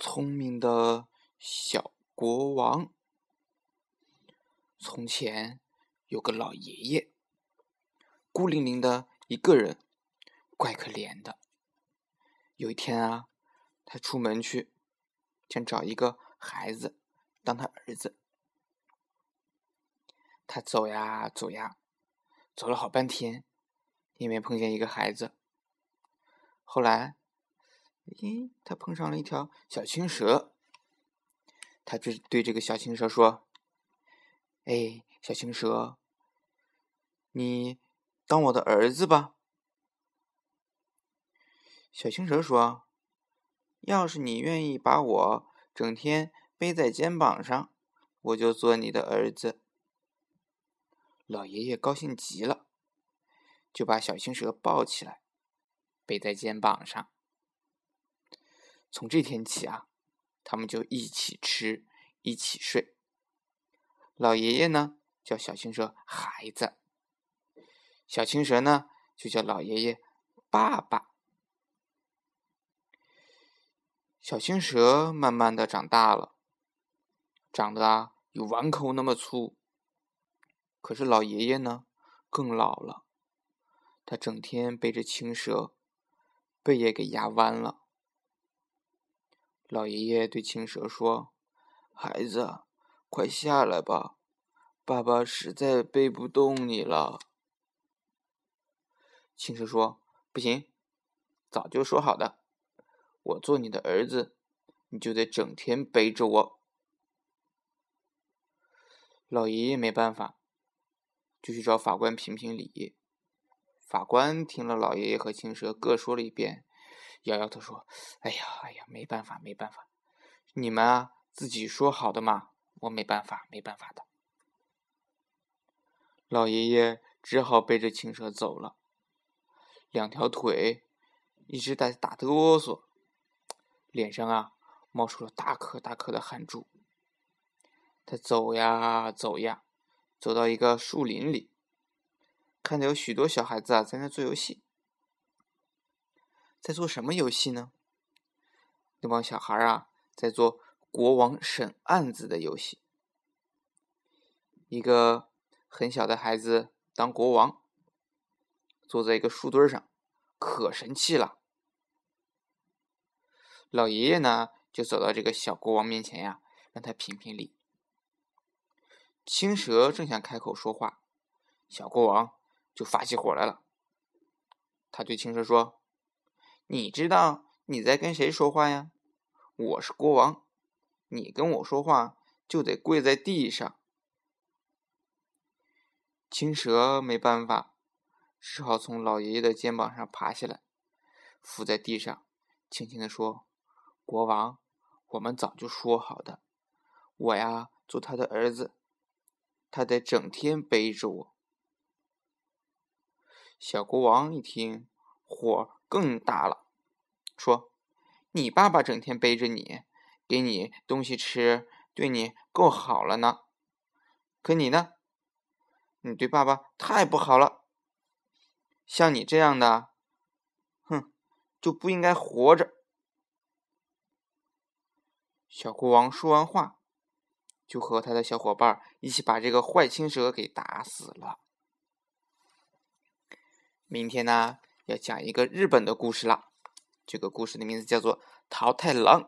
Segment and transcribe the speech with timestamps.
[0.00, 1.06] 聪明的
[1.38, 2.90] 小国王。
[4.78, 5.60] 从前
[6.06, 7.10] 有个老爷爷，
[8.32, 9.78] 孤零零的一个人，
[10.56, 11.38] 怪可怜的。
[12.56, 13.26] 有一天啊，
[13.84, 14.72] 他出门去，
[15.50, 16.96] 想找一个孩子
[17.44, 18.16] 当他儿子。
[20.46, 21.76] 他走呀走呀，
[22.56, 23.44] 走了好半天，
[24.16, 25.34] 也没碰见一个孩子。
[26.64, 27.16] 后来，
[28.16, 30.52] 咦，他碰上了一条小青蛇。
[31.84, 33.48] 他就对这个小青蛇说
[34.64, 35.98] ：“哎，小青蛇，
[37.32, 37.80] 你
[38.26, 39.34] 当我的儿子吧。”
[41.90, 42.84] 小青蛇说
[43.80, 47.72] ：“要是你愿意把我整天背在肩膀上，
[48.20, 49.60] 我就做你的儿子。”
[51.26, 52.66] 老爷爷高兴极了，
[53.72, 55.22] 就把小青蛇抱起来，
[56.06, 57.10] 背在肩膀上。
[58.90, 59.86] 从这天起啊，
[60.42, 61.86] 他们就一起吃，
[62.22, 62.96] 一起睡。
[64.16, 66.76] 老爷爷呢，叫小青蛇孩子；
[68.06, 70.00] 小青蛇呢，就叫老爷爷
[70.50, 71.10] 爸爸。
[74.20, 76.34] 小青蛇慢慢的长大了，
[77.52, 79.56] 长得啊有碗口那么粗。
[80.80, 81.86] 可是老爷爷呢，
[82.28, 83.04] 更老了，
[84.04, 85.74] 他整天背着青蛇，
[86.62, 87.82] 背也给压弯了。
[89.70, 91.32] 老爷爷对青蛇说
[91.94, 92.64] ：“孩子，
[93.08, 94.16] 快下来吧，
[94.84, 97.20] 爸爸实在背不动你了。”
[99.36, 100.02] 青蛇说
[100.34, 100.66] ：“不行，
[101.48, 102.40] 早就说好的，
[103.22, 104.36] 我做你的儿子，
[104.88, 106.60] 你就得整天背着我。”
[109.28, 110.36] 老爷爷没办法。
[111.42, 112.94] 就去找法官评评理。
[113.86, 116.66] 法官听了老爷爷和青蛇各说了一遍，
[117.22, 117.86] 摇摇头说
[118.20, 119.88] ：“哎呀，哎呀，没办法，没办法，
[120.54, 124.04] 你们啊自己说好的嘛，我没办法，没办法的。”
[126.28, 128.76] 老爷爷只好背着青蛇走了，
[129.90, 130.84] 两条腿
[131.46, 132.82] 一直在打哆嗦，
[133.88, 134.52] 脸上啊
[134.92, 136.66] 冒出了大颗大颗的汗珠。
[138.06, 139.62] 他走呀走呀。
[140.20, 141.48] 走到一个树林里，
[142.62, 144.60] 看到有许多小孩子啊在那做游戏，
[146.60, 147.72] 在做什么游戏呢？
[149.00, 150.60] 那帮小孩啊在做
[150.90, 152.80] 国王审案子的游戏。
[154.68, 155.30] 一个
[155.68, 157.62] 很小的孩子当国王，
[158.86, 159.88] 坐在一个树墩上，
[160.38, 161.38] 可神气了。
[163.70, 166.40] 老爷爷呢就走到这个小国王面前呀，
[166.72, 167.56] 让他评评理。
[169.24, 171.00] 青蛇正想开口说话，
[171.68, 172.34] 小国王
[172.74, 173.62] 就发起火来了。
[174.92, 175.79] 他对青蛇说
[176.72, 178.92] ：“你知道你在跟谁说话呀？
[179.56, 180.46] 我是国王，
[181.08, 182.16] 你跟我说话
[182.46, 183.76] 就得跪在地上。”
[186.30, 187.74] 青蛇没办法，
[188.38, 190.62] 只好从老爷爷的肩膀上爬下来，
[191.42, 192.24] 伏在地上，
[192.70, 193.48] 轻轻地说
[194.06, 194.60] ：“国王，
[195.08, 196.40] 我们早就说好的，
[197.16, 198.76] 我呀做他的儿子。”
[199.72, 201.34] 他得整天背着我。
[203.58, 204.88] 小国王一听，
[205.30, 206.66] 火更大了，
[207.36, 207.72] 说
[208.32, 209.82] ：“你爸爸整天背着你，
[210.26, 213.38] 给你东西吃，对你够好了呢。
[214.42, 214.94] 可你呢？
[216.00, 217.64] 你对爸爸太不好了。
[218.84, 219.90] 像你这样的，
[220.82, 221.12] 哼，
[221.60, 222.74] 就不应该活着。”
[225.48, 226.76] 小国王说完话。
[227.70, 231.38] 就和他的小伙伴一起把这个坏青蛇给打死了。
[233.86, 236.44] 明天呢，要讲一个日本的故事了。
[237.06, 238.18] 这个故事的名字叫做
[238.48, 239.22] 《桃太郎》。